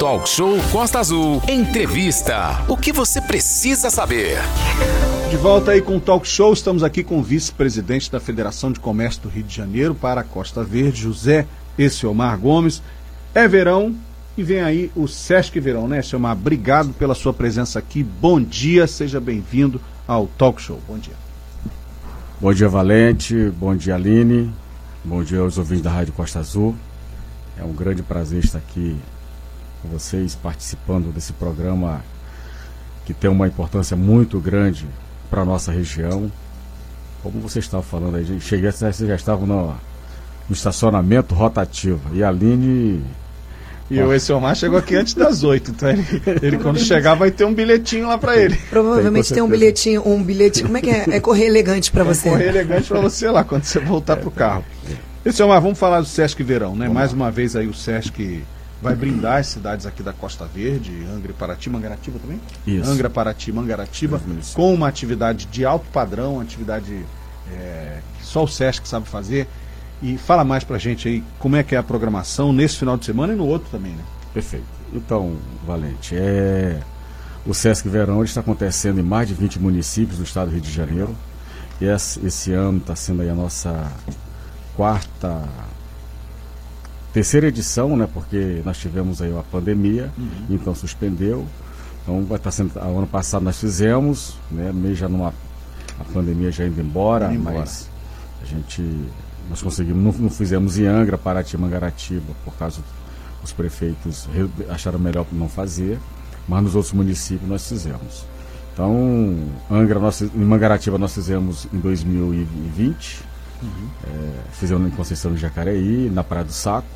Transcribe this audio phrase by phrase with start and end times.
[0.00, 1.42] Talk Show Costa Azul.
[1.46, 2.64] Entrevista.
[2.66, 4.38] O que você precisa saber?
[5.28, 8.80] De volta aí com o Talk Show, estamos aqui com o vice-presidente da Federação de
[8.80, 11.46] Comércio do Rio de Janeiro para a Costa Verde, José
[11.78, 12.82] Essiomar Gomes.
[13.34, 13.94] É verão
[14.38, 16.32] e vem aí o Sesc Verão, né, Essiomar?
[16.32, 18.02] Obrigado pela sua presença aqui.
[18.02, 19.78] Bom dia, seja bem-vindo
[20.08, 20.80] ao Talk Show.
[20.88, 21.14] Bom dia.
[22.40, 23.50] Bom dia, Valente.
[23.50, 24.50] Bom dia, Aline.
[25.04, 26.74] Bom dia aos ouvintes da Rádio Costa Azul.
[27.58, 28.96] É um grande prazer estar aqui
[29.88, 32.02] vocês, participando desse programa
[33.04, 34.86] que tem uma importância muito grande
[35.28, 36.30] para a nossa região.
[37.22, 39.66] Como você estava falando aí, cheguei, vocês já estavam no,
[40.48, 42.00] no estacionamento rotativo.
[42.14, 43.02] E a Aline
[43.90, 46.04] e o esse Omar chegou aqui antes das oito, então ele,
[46.40, 48.56] ele quando chegar vai ter um bilhetinho lá para ele.
[48.70, 51.04] Provavelmente tem, tem, um bilhetinho, um bilhetinho, como é que é?
[51.10, 52.28] É correr elegante para você.
[52.28, 54.64] É correr elegante para você lá quando você voltar pro carro.
[55.24, 56.86] Esse Omar, vamos falar do Sesc Verão, né?
[56.86, 57.16] Vamos Mais lá.
[57.16, 58.44] uma vez aí o Sesc
[58.82, 62.40] vai brindar as cidades aqui da Costa Verde, Angra, Paraty, Mangaratiba também?
[62.66, 62.90] Isso.
[62.90, 64.20] Angra, Paraty, Mangaratiba,
[64.54, 67.04] com uma atividade de alto padrão, atividade
[67.52, 69.46] é, que só o Sesc sabe fazer.
[70.02, 73.04] E fala mais pra gente aí como é que é a programação nesse final de
[73.04, 74.02] semana e no outro também, né?
[74.32, 74.64] Perfeito.
[74.92, 75.36] Então,
[75.66, 76.80] Valente, é...
[77.46, 80.72] o Sesc Verão está acontecendo em mais de 20 municípios do estado do Rio de
[80.72, 81.14] Janeiro.
[81.80, 83.90] E esse, esse ano está sendo aí a nossa
[84.74, 85.44] quarta,
[87.12, 88.08] terceira edição, né?
[88.12, 90.46] Porque nós tivemos aí uma pandemia, uhum.
[90.50, 91.46] então suspendeu.
[92.02, 92.78] Então vai estar tá sendo.
[92.78, 94.72] Ano passado nós fizemos, né?
[94.72, 95.32] Meio já numa.
[95.98, 97.58] A pandemia já indo embora, indo embora.
[97.58, 97.88] mas
[98.42, 98.82] a gente
[99.50, 102.80] nós conseguimos, não, não fizemos em Angra, Paraty, Mangaratiba, por causa
[103.42, 104.28] os prefeitos
[104.68, 105.98] acharam melhor não fazer,
[106.46, 108.24] mas nos outros municípios nós fizemos.
[108.72, 109.36] Então,
[109.70, 113.22] Angra, nós, em Mangaratiba nós fizemos em 2020,
[113.62, 113.88] uhum.
[114.04, 116.88] é, fizemos em Conceição do Jacareí, na Praia do Saco,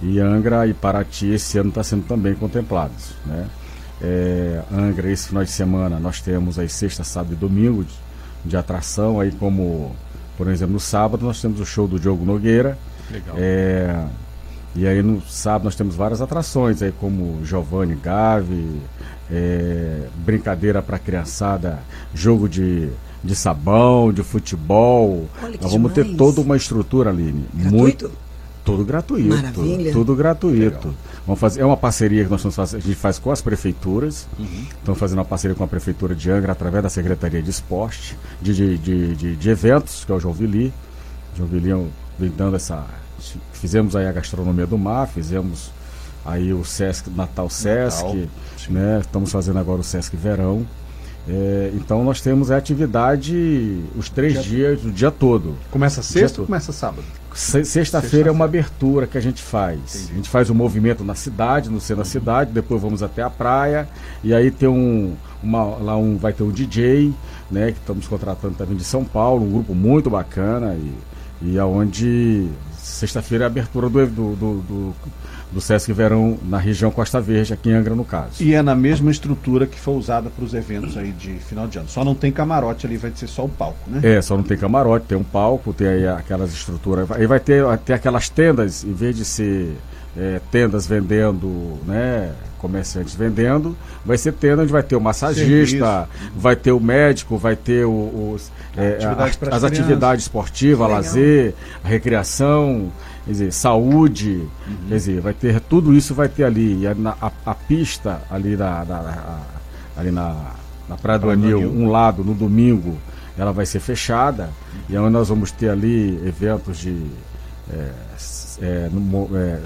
[0.00, 3.14] e Angra e Paraty esse ano está sendo também contemplados.
[3.24, 3.46] Né?
[4.00, 7.94] É, Angra, esse final de semana, nós temos aí sexta, sábado e domingo de,
[8.44, 9.94] de atração, aí como
[10.36, 12.78] por exemplo, no sábado nós temos o show do Diogo Nogueira.
[13.10, 13.36] Legal.
[13.38, 14.04] É,
[14.74, 18.80] e aí no sábado nós temos várias atrações, aí como Giovanni Gavi,
[19.30, 21.78] é, brincadeira para criançada,
[22.14, 22.90] jogo de,
[23.22, 25.28] de sabão, de futebol.
[25.40, 26.10] Nós vamos demais.
[26.10, 27.44] ter toda uma estrutura, Aline.
[27.54, 27.76] Gratuito?
[27.76, 28.10] Muito,
[28.64, 29.28] tudo gratuito.
[29.28, 29.92] Maravilha.
[29.92, 30.88] Tudo gratuito.
[30.88, 30.94] Legal.
[31.26, 34.26] Vamos fazer, é uma parceria que nós estamos fazendo, a gente faz com as prefeituras.
[34.38, 34.66] Uhum.
[34.70, 38.54] Estamos fazendo uma parceria com a Prefeitura de Angra através da Secretaria de Esporte, de,
[38.54, 40.72] de, de, de, de eventos, que é o João Vili.
[41.36, 41.86] João Vili é
[42.18, 42.84] vem dando essa.
[43.52, 45.70] Fizemos aí a gastronomia do mar, fizemos
[46.24, 48.28] aí o Sesc Natal Sesc, Natal,
[48.68, 49.00] né?
[49.00, 50.66] Estamos fazendo agora o Sesc Verão.
[51.28, 55.54] É, então nós temos a atividade os três dia dias, o dia todo.
[55.70, 57.04] Começa sexta ou começa sábado?
[57.34, 59.78] Sexta-feira é uma abertura que a gente faz.
[59.94, 60.12] Entendi.
[60.12, 63.22] A gente faz o um movimento na cidade, no centro da cidade, depois vamos até
[63.22, 63.88] a praia,
[64.22, 65.14] e aí tem um.
[65.42, 67.12] Uma, lá um, vai ter um DJ,
[67.50, 67.72] né?
[67.72, 72.48] Que estamos contratando também de São Paulo, um grupo muito bacana, e, e aonde
[72.82, 74.94] sexta-feira é a abertura do, do, do,
[75.52, 78.42] do Sesc Verão na região Costa Verde, aqui em Angra, no caso.
[78.42, 81.78] E é na mesma estrutura que foi usada para os eventos aí de final de
[81.78, 81.88] ano.
[81.88, 84.00] Só não tem camarote ali, vai ser só o palco, né?
[84.02, 87.08] É, só não tem camarote, tem um palco, tem aí aquelas estruturas.
[87.12, 89.76] Aí vai ter, ter aquelas tendas, em vez de ser
[90.16, 92.32] é, tendas vendendo, né?
[92.58, 96.08] Comerciantes vendendo, vai ser tenda onde vai ter o massagista, Serviço.
[96.36, 101.88] vai ter o médico, vai ter os, é, Atividade as, as atividades esportivas, lazer, a
[101.88, 102.92] recreação
[103.26, 104.76] dizer, saúde, uhum.
[104.88, 106.80] quer dizer, vai ter tudo isso vai ter ali.
[106.80, 110.52] E a, a, a pista ali, da, da a, ali na,
[110.88, 112.98] na Praia do Anil, um lado, no domingo,
[113.38, 114.50] ela vai ser fechada.
[114.88, 116.96] E onde nós vamos ter ali eventos de.
[117.72, 117.90] É,
[118.60, 119.60] é, no, é,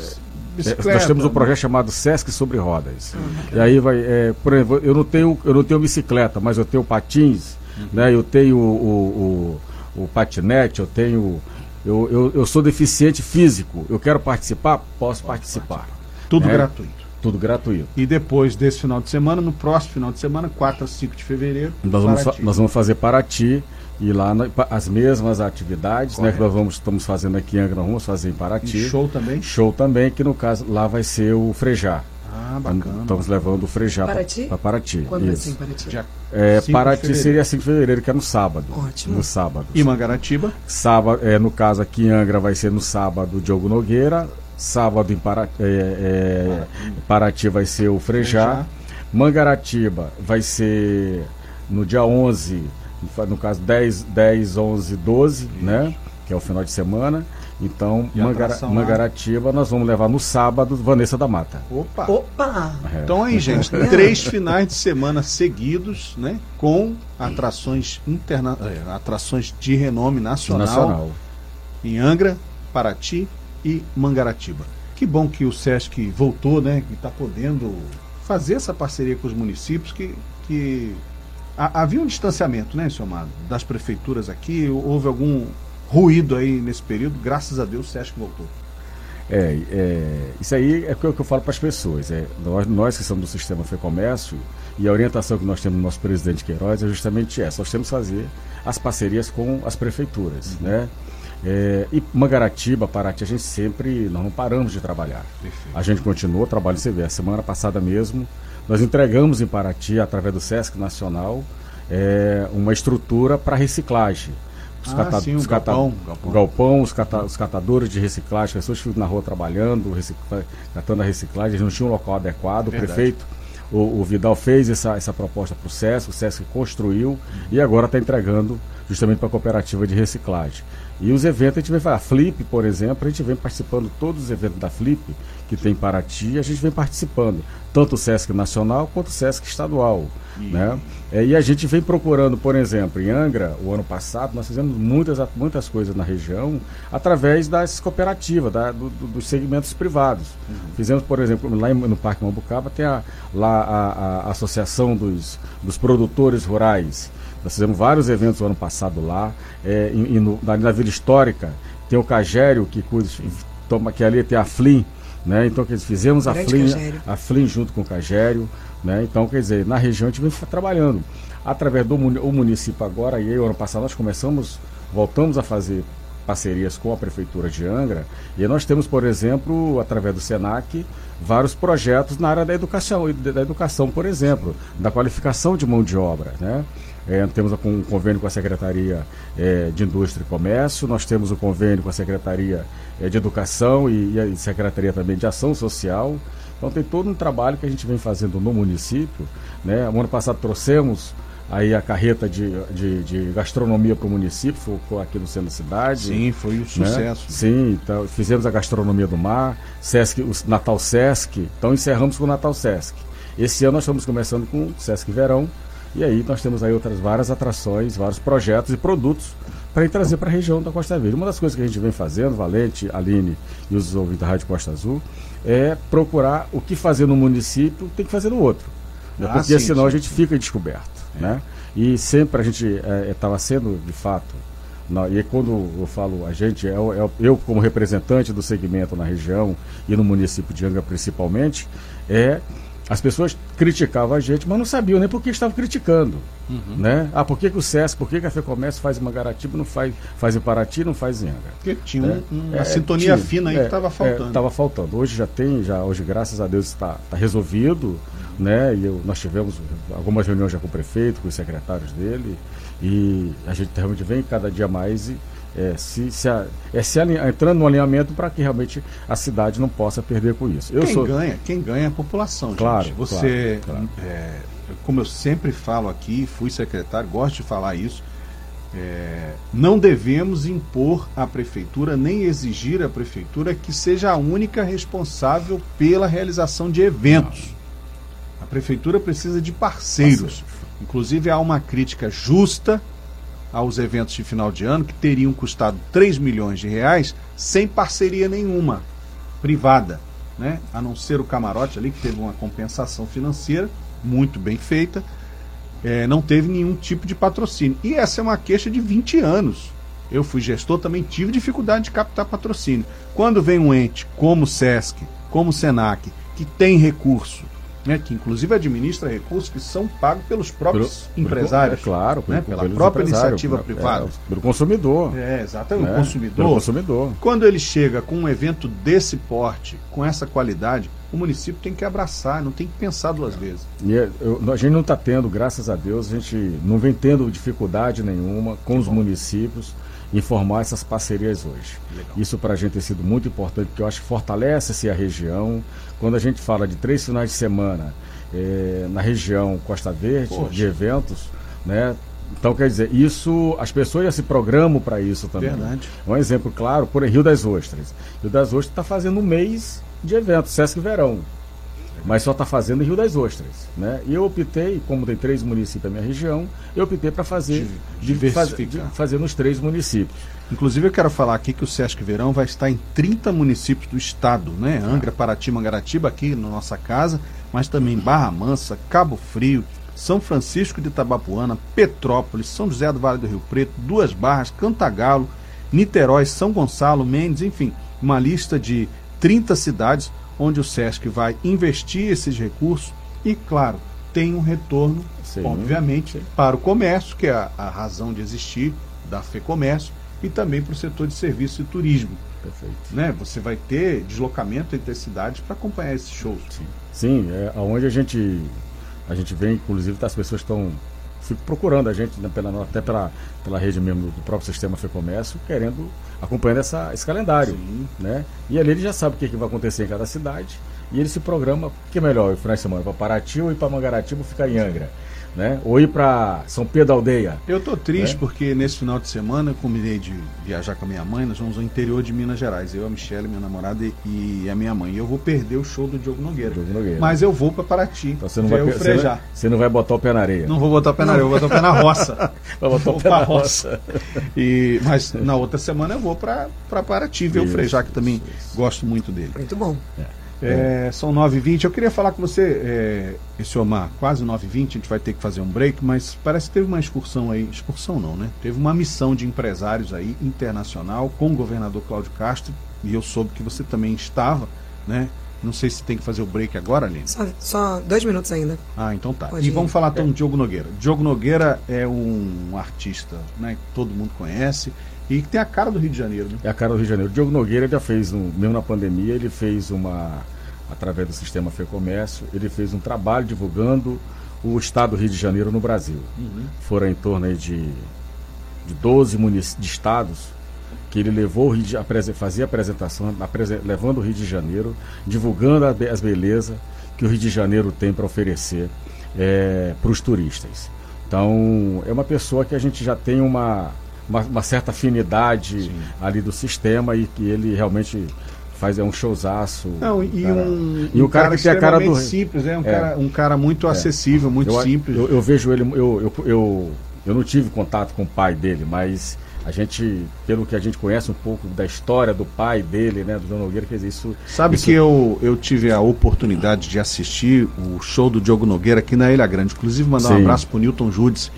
[0.64, 3.14] é nós temos um projeto chamado Sesc sobre rodas.
[3.14, 3.56] Uhum.
[3.56, 6.64] E aí vai, é, por exemplo, eu não tenho, eu não tenho bicicleta, mas eu
[6.64, 7.88] tenho patins, uhum.
[7.92, 8.14] né?
[8.14, 9.60] Eu tenho o,
[9.96, 11.40] o, o, patinete, eu tenho
[11.84, 14.84] eu, eu, eu sou deficiente físico, eu quero participar?
[14.98, 15.88] Posso participar.
[16.28, 17.06] Tudo é, gratuito.
[17.22, 17.88] Tudo gratuito.
[17.96, 21.22] E depois desse final de semana, no próximo final de semana, 4 a 5 de
[21.24, 23.62] fevereiro, nós vamos, nós vamos fazer Paraty
[24.00, 24.34] e lá
[24.70, 28.32] as mesmas atividades né, que nós vamos, estamos fazendo aqui em Angra, vamos fazer em
[28.32, 28.76] Paraty.
[28.76, 29.42] E show também?
[29.42, 32.02] Show também, que no caso lá vai ser o Frejá.
[32.32, 33.02] Ah, bacana.
[33.02, 35.06] Estamos levando o Frejá para Paraty.
[35.08, 35.48] Quando Isso.
[35.48, 35.90] assim, Paraty?
[35.90, 38.66] Já é, Paraty seria 5 de fevereiro, que é no sábado.
[38.70, 39.16] Ótimo.
[39.16, 39.66] No sábado.
[39.74, 40.52] E Mangaratiba?
[40.66, 44.28] Sábado, é, no caso aqui em Angra vai ser no sábado Diogo Nogueira.
[44.56, 46.64] Sábado em Paraty, é, é,
[47.06, 48.44] Paraty vai ser o Frejá.
[48.44, 48.66] Frejá.
[49.12, 51.24] Mangaratiba vai ser
[51.70, 52.62] no dia 11,
[53.28, 55.94] no caso 10, 10 11, 12, né?
[56.26, 57.24] Que é o final de semana.
[57.60, 61.62] Então, Mangara, Mangaratiba, nós vamos levar no sábado Vanessa da Mata.
[61.70, 62.06] Opa!
[62.06, 62.76] Opa!
[62.94, 63.02] É.
[63.02, 66.38] Então aí, gente, três finais de semana seguidos, né?
[66.58, 71.10] Com atrações interna é, atrações de renome nacional, nacional.
[71.82, 72.36] Em Angra,
[72.72, 73.26] Paraty
[73.64, 74.64] e Mangaratiba.
[74.94, 76.82] Que bom que o Sesc voltou, né?
[76.86, 77.74] Que está podendo
[78.24, 80.14] fazer essa parceria com os municípios que,
[80.46, 80.94] que
[81.56, 85.46] havia um distanciamento, né, senhor Amado, das prefeituras aqui, houve algum
[85.88, 88.46] ruído aí nesse período, graças a Deus o Sesc voltou.
[89.28, 92.10] É, é, isso aí é o que eu falo para as pessoas.
[92.10, 94.38] É, nós, nós que somos do sistema FEComércio
[94.78, 97.60] e a orientação que nós temos do nosso presidente Queiroz é justamente essa.
[97.60, 98.26] Nós temos que fazer
[98.64, 100.56] as parcerias com as prefeituras.
[100.60, 100.68] Uhum.
[100.68, 100.88] Né?
[101.44, 105.24] É, e Mangaratiba, Paraty, a gente sempre, nós não paramos de trabalhar.
[105.42, 105.76] Perfeito.
[105.76, 108.26] A gente continuou trabalhando, você vê, a semana passada mesmo,
[108.68, 111.42] nós entregamos em Paraty, através do Sesc Nacional,
[111.90, 114.34] é, uma estrutura para reciclagem.
[114.84, 116.32] Os, ah, cata sim, os cata galpão, galpão.
[116.32, 119.96] galpão os, cata os, catadores de reciclagem, pessoas que ficam na rua trabalhando,
[120.74, 123.24] catando a reciclagem, eles não tinham um local adequado, o prefeito,
[123.70, 127.18] o, o, Vidal fez essa, essa proposta para o SESC, o SESC construiu uhum.
[127.50, 130.62] e agora está entregando justamente para a cooperativa de reciclagem.
[131.00, 133.90] E os eventos a gente vem falar, a Flip, por exemplo, a gente vem participando
[133.98, 135.00] todos os eventos da Flip
[135.48, 137.42] que tem em Paraty, a gente vem participando,
[137.76, 140.06] tanto o Sesc Nacional quanto o Sesc Estadual.
[140.40, 140.44] E...
[140.44, 140.78] Né?
[141.12, 144.74] É, e a gente vem procurando, por exemplo, em Angra, o ano passado, nós fizemos
[144.78, 146.58] muitas, muitas coisas na região
[146.90, 150.26] através das cooperativas, da, do, do, dos segmentos privados.
[150.48, 150.54] Uhum.
[150.74, 153.02] Fizemos, por exemplo, lá em, no Parque Mambucaba tem a,
[153.34, 157.10] lá a, a, Associação dos, dos Produtores Rurais.
[157.44, 159.32] Nós fizemos vários eventos no ano passado lá.
[159.62, 159.92] É,
[160.42, 161.52] na, na Vila Histórica
[161.90, 163.06] tem o Cagério, que cuida,
[163.68, 164.84] toma, que ali tem a Flim,
[165.26, 165.46] né?
[165.46, 166.72] Então, quer dizer, fizemos a Flim,
[167.04, 168.48] a Flim junto com o Cagério.
[168.84, 169.02] Né?
[169.02, 171.02] Então, quer dizer, na região a gente vem trabalhando.
[171.44, 174.58] Através do município agora, e aí, ano passado nós começamos,
[174.92, 175.84] voltamos a fazer
[176.26, 178.04] parcerias com a Prefeitura de Angra,
[178.36, 180.84] e nós temos, por exemplo, através do SENAC,
[181.22, 185.96] vários projetos na área da educação, da educação, por exemplo, da qualificação de mão de
[185.96, 186.34] obra.
[186.40, 186.64] Né?
[187.08, 189.06] É, temos um convênio com a Secretaria
[189.38, 192.64] é, de Indústria e Comércio, nós temos um convênio com a Secretaria
[193.00, 196.16] é, de Educação e, e, a Secretaria também de Ação Social.
[196.56, 199.26] Então tem todo um trabalho que a gente vem fazendo no município.
[199.64, 199.88] Né?
[199.88, 201.14] O ano passado trouxemos
[201.50, 205.54] aí a carreta de, de, de gastronomia para o município, ficou aqui no centro da
[205.54, 206.00] cidade.
[206.08, 206.66] Sim, foi um né?
[206.66, 207.22] sucesso.
[207.22, 207.28] Né?
[207.28, 212.26] Sim, então fizemos a gastronomia do mar, Sesc, o Natal Sesc, então encerramos com o
[212.26, 212.96] Natal Sesc.
[213.38, 215.48] Esse ano nós estamos começando com o Sesc Verão,
[215.96, 219.34] e aí nós temos aí outras várias atrações, vários projetos e produtos
[219.72, 221.16] para trazer para a região da Costa Verde.
[221.16, 223.36] Uma das coisas que a gente vem fazendo, Valente, Aline
[223.70, 225.02] e os ouvintes da Rádio Costa Azul,
[225.44, 228.66] é procurar o que fazer no município, tem que fazer no outro.
[229.18, 229.26] Né?
[229.28, 230.14] Ah, Porque sim, senão sim, a gente sim.
[230.14, 231.04] fica descoberto.
[231.18, 231.22] É.
[231.22, 231.42] Né?
[231.74, 232.66] E sempre a gente
[233.10, 234.34] estava é, é sendo, de fato,
[234.88, 239.04] na, e quando eu falo a gente, é, é, eu como representante do segmento na
[239.04, 239.56] região
[239.88, 241.68] e no município de Angra principalmente,
[242.08, 242.40] é
[242.88, 246.18] as pessoas criticavam a gente, mas não sabiam nem por que estavam criticando.
[246.48, 246.76] Uhum.
[246.76, 247.10] Né?
[247.12, 249.64] Ah, por que, que o SESC, por que, que a FEComércio faz em Mangaratiba, não
[249.64, 251.52] faz, faz em Paraty não faz em Angra?
[251.56, 254.28] Porque tinha é, uma é, sintonia tinha, fina aí é, que estava faltando.
[254.28, 254.96] Estava faltando.
[254.96, 257.98] Hoje já tem, já, hoje graças a Deus está tá resolvido.
[258.38, 258.74] Né?
[258.74, 259.54] E eu, nós tivemos
[259.94, 262.36] algumas reuniões já com o prefeito, com os secretários dele,
[262.82, 265.16] e a gente realmente vem cada dia mais e
[265.56, 266.28] é, se, se,
[266.72, 270.72] é se entrando no alinhamento para que realmente a cidade não possa perder com isso.
[270.72, 271.06] Eu quem sou...
[271.06, 272.54] ganha, quem ganha é a população.
[272.54, 272.84] Claro.
[272.84, 272.94] Gente.
[272.96, 274.08] Você, claro, claro.
[274.10, 274.40] É,
[274.84, 278.04] como eu sempre falo aqui, fui secretário, gosto de falar isso.
[278.74, 285.62] É, não devemos impor à prefeitura nem exigir à prefeitura que seja a única responsável
[285.78, 287.54] pela realização de eventos.
[288.42, 290.44] A prefeitura precisa de parceiros.
[290.82, 292.82] Inclusive há uma crítica justa
[293.52, 298.28] aos eventos de final de ano que teriam custado 3 milhões de reais sem parceria
[298.28, 298.82] nenhuma
[299.40, 300.00] privada,
[300.38, 300.60] né?
[300.72, 303.68] A não ser o camarote ali que teve uma compensação financeira
[304.02, 305.02] muito bem feita,
[305.84, 307.78] é, não teve nenhum tipo de patrocínio.
[307.82, 309.70] E essa é uma queixa de 20 anos.
[310.10, 312.86] Eu fui gestor, também tive dificuldade de captar patrocínio.
[313.14, 314.96] Quando vem um ente como o SESC,
[315.30, 317.44] como o SENAC, que tem recurso,
[317.86, 321.80] né, que inclusive administra recursos que são pagos pelos próprios empresários.
[321.80, 324.06] É claro, né, pela própria iniciativa privada.
[324.06, 325.16] É, pelo consumidor.
[325.16, 325.92] É, exatamente, né?
[325.92, 326.36] o consumidor.
[326.36, 327.12] Pelo consumidor.
[327.20, 331.84] Quando ele chega com um evento desse porte, com essa qualidade, o município tem que
[331.84, 333.66] abraçar, não tem que pensar duas vezes.
[333.82, 336.92] E é, eu, a gente não está tendo, graças a Deus, a gente não vem
[336.92, 338.94] tendo dificuldade nenhuma com que os bom.
[338.94, 339.72] municípios
[340.12, 341.78] em formar essas parcerias hoje.
[341.94, 342.12] Legal.
[342.16, 345.62] Isso para a gente tem sido muito importante, porque eu acho que fortalece-se a região.
[346.00, 347.92] Quando a gente fala de três finais de semana
[348.32, 350.50] é, na região Costa Verde, Poxa.
[350.50, 351.28] de eventos,
[351.64, 351.94] né,
[352.38, 355.50] Então, quer dizer, isso, as pessoas já se programam para isso também.
[355.50, 355.88] Verdade.
[356.06, 357.94] Um exemplo claro, por Rio das Ostras.
[358.20, 361.20] Rio das Ostras está fazendo um mês de evento, Sesc Verão.
[362.06, 363.68] Mas só está fazendo em Rio das Ostras.
[363.76, 364.00] Né?
[364.06, 367.66] E eu optei, como tem três municípios na minha região, eu optei para fazer,
[368.32, 370.16] faz, de fazer nos três municípios.
[370.50, 373.98] Inclusive, eu quero falar aqui que o Sesc Verão vai estar em 30 municípios do
[373.98, 374.80] estado, né?
[374.84, 377.20] Angra, Paraty, Mangaratiba, aqui na nossa casa,
[377.52, 379.64] mas também Barra Mansa, Cabo Frio,
[379.96, 385.28] São Francisco de Itabapuana, Petrópolis, São José do Vale do Rio Preto, Duas Barras, Cantagalo,
[385.72, 392.10] Niterói, São Gonçalo, Mendes, enfim, uma lista de 30 cidades onde o SESC vai investir
[392.10, 392.92] esses recursos
[393.24, 393.78] e, claro,
[394.12, 396.22] tem um retorno, sim, obviamente, sim.
[396.34, 398.72] para o comércio, que é a, a razão de existir
[399.10, 402.16] da FEComércio, e também para o setor de serviço e turismo.
[402.42, 402.74] Perfeito.
[402.92, 403.14] Né?
[403.18, 406.40] Você vai ter deslocamento entre as cidades para acompanhar esses shows.
[406.50, 408.40] Sim, Sim é onde a gente,
[409.08, 410.70] a gente vê, inclusive, as pessoas estão
[411.34, 413.10] procurando a gente, né, pela, até pela,
[413.44, 415.88] pela rede mesmo do próprio sistema FEComércio, querendo,
[416.20, 417.54] acompanhando essa, esse calendário.
[417.54, 417.88] Sim.
[417.98, 418.24] Né?
[418.48, 420.58] E ali ele já sabe o que, que vai acontecer em cada cidade
[420.92, 423.50] e ele se programa, o que é melhor, o final de semana, para Paraty ou
[423.50, 424.88] ir para Mangaratiba ou ficar em Angra
[425.36, 425.60] né?
[425.64, 427.36] Ou ir para São Pedro Aldeia.
[427.46, 428.18] Eu tô triste né?
[428.18, 430.14] porque nesse final de semana eu combinei de
[430.44, 433.28] viajar com a minha mãe, nós vamos ao interior de Minas Gerais, eu, a Michelle,
[433.28, 434.94] minha namorada e, a minha mãe.
[434.94, 436.52] E eu vou perder o show do Diogo Nogueira.
[436.52, 436.98] Diogo Nogueira.
[436.98, 438.10] Mas eu vou para Paraty.
[438.12, 439.20] Então você não vai frejar.
[439.34, 440.46] Você não vai botar o pé na areia.
[440.46, 442.32] Não vou botar o pé na areia, vou botar o pé na roça.
[442.60, 443.80] vai botar o pé na roça.
[444.36, 448.22] e, mas na outra semana eu vou para Paraty ver isso, o Frejá, que também
[448.38, 448.56] isso.
[448.56, 449.32] gosto muito dele.
[449.36, 449.76] Muito bom.
[449.98, 450.25] É.
[450.42, 451.64] É, são 9h20.
[451.64, 455.20] Eu queria falar com você, é, esse Omar, quase 9h20, a gente vai ter que
[455.20, 458.30] fazer um break, mas parece que teve uma excursão aí, excursão não, né?
[458.42, 462.52] Teve uma missão de empresários aí, internacional, com o governador Cláudio Castro,
[462.84, 464.48] e eu soube que você também estava,
[464.86, 465.08] né?
[465.42, 467.06] Não sei se tem que fazer o break agora, Aline.
[467.06, 468.58] Só, só dois minutos ainda.
[468.76, 469.28] Ah, então tá.
[469.28, 469.52] Pode e ir.
[469.52, 470.06] vamos falar então é.
[470.08, 470.66] do Diogo Nogueira.
[470.78, 474.72] Diogo Nogueira é um artista né, que todo mundo conhece
[475.08, 476.28] e que tem a cara do Rio de Janeiro.
[476.28, 476.38] Né?
[476.44, 477.10] É a cara do Rio de Janeiro.
[477.10, 480.22] O Diogo Nogueira já fez, um, mesmo na pandemia, ele fez uma,
[480.70, 484.00] através do sistema FEComércio, ele fez um trabalho divulgando
[484.42, 486.00] o estado do Rio de Janeiro no Brasil.
[486.18, 486.46] Uhum.
[486.60, 487.64] Foram em torno de,
[488.66, 489.16] de 12
[489.58, 490.36] de estados
[490.90, 491.84] que ele levou o Rio de, a
[492.14, 493.14] fazer a apresentação,
[493.64, 494.74] levando o Rio de Janeiro,
[495.06, 496.56] divulgando as belezas
[496.96, 498.68] que o Rio de Janeiro tem para oferecer
[499.18, 500.70] é, para os turistas.
[501.06, 503.70] Então, é uma pessoa que a gente já tem uma,
[504.08, 505.72] uma, uma certa afinidade Sim.
[506.00, 508.06] ali do sistema e que ele realmente
[508.56, 509.68] faz é um showzaço.
[509.80, 512.46] Não, e, cara, um, e um o cara, cara que tem a cara do simples,
[512.46, 514.96] é um, é, cara, um cara muito é, acessível, muito eu, simples.
[514.96, 516.72] Eu, eu, vejo ele, eu, eu, eu,
[517.04, 520.76] eu não tive contato com o pai dele, mas a gente, pelo que a gente
[520.76, 524.16] conhece um pouco da história do pai dele, né, do João Nogueira, quer dizer, isso...
[524.26, 524.64] Sabe isso...
[524.64, 529.12] que eu, eu tive a oportunidade de assistir o show do Diogo Nogueira aqui na
[529.12, 530.14] Ilha Grande, inclusive mandar Sim.
[530.14, 531.30] um abraço pro Newton Judes,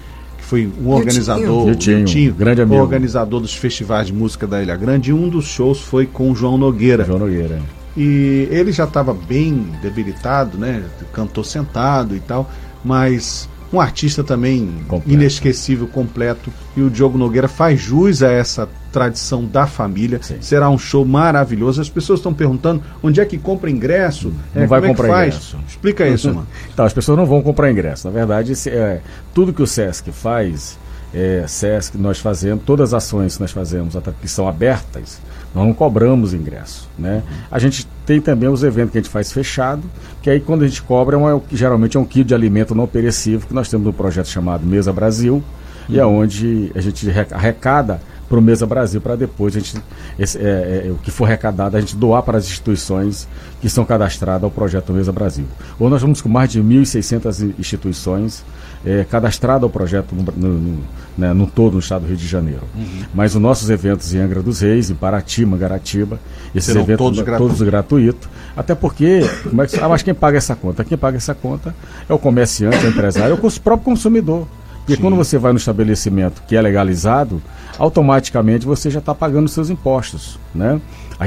[0.49, 2.81] foi um organizador, Miltinho, Miltinho, grande amigo.
[2.81, 6.35] organizador dos festivais de música da Ilha Grande, e um dos shows foi com o
[6.35, 7.05] João Nogueira.
[7.05, 7.61] João Nogueira.
[7.95, 10.83] E ele já estava bem debilitado, né?
[11.13, 12.51] Cantou sentado e tal,
[12.83, 15.13] mas um artista também completo.
[15.13, 16.51] inesquecível, completo.
[16.75, 18.67] E o Diogo Nogueira faz jus a essa
[18.99, 20.19] tradição da família.
[20.21, 20.39] Sim.
[20.41, 21.81] Será um show maravilhoso.
[21.81, 24.33] As pessoas estão perguntando onde é que compra ingresso.
[24.55, 25.35] Não é, vai como comprar é que faz?
[25.35, 25.59] ingresso.
[25.69, 26.47] Explica isso, mano.
[26.73, 28.09] Então, as pessoas não vão comprar ingresso.
[28.09, 29.01] Na verdade, é,
[29.33, 30.77] tudo que o SESC faz,
[31.15, 35.21] é, SESC, nós fazemos, todas as ações que nós fazemos que são abertas,
[35.55, 36.89] nós não cobramos ingresso.
[36.99, 37.23] Né?
[37.51, 39.83] A gente tem também os eventos que a gente faz fechado,
[40.23, 42.87] que aí quando a gente cobra, é uma, geralmente é um quilo de alimento não
[42.87, 45.95] perecível, que nós temos um projeto chamado Mesa Brasil, uhum.
[45.95, 49.83] e é onde a gente arrecada para o Mesa Brasil, para depois a gente,
[50.19, 53.27] esse, é, é, o que for arrecadado, a gente doar para as instituições
[53.61, 55.47] que são cadastradas ao projeto Mesa Brasil.
[55.81, 58.45] Hoje nós vamos com mais de 1.600 instituições
[58.85, 60.79] é, cadastradas ao projeto no, no, no,
[61.17, 62.63] né, no, todo no estado do Rio de Janeiro.
[62.77, 63.05] Uhum.
[63.15, 66.21] Mas os nossos eventos em Angra dos Reis, em Paraty, Mangaratiba,
[66.55, 68.29] esses Serão eventos todos, todos gratuitos.
[68.57, 70.85] Até porque, como é que, ah, mas quem paga essa conta?
[70.85, 71.75] Quem paga essa conta
[72.09, 74.47] é o comerciante, é o empresário, é o próprio consumidor.
[74.89, 75.03] Porque Sim.
[75.03, 77.43] quando você vai no estabelecimento que é legalizado,
[77.79, 80.81] automaticamente você já está pagando seus impostos, né?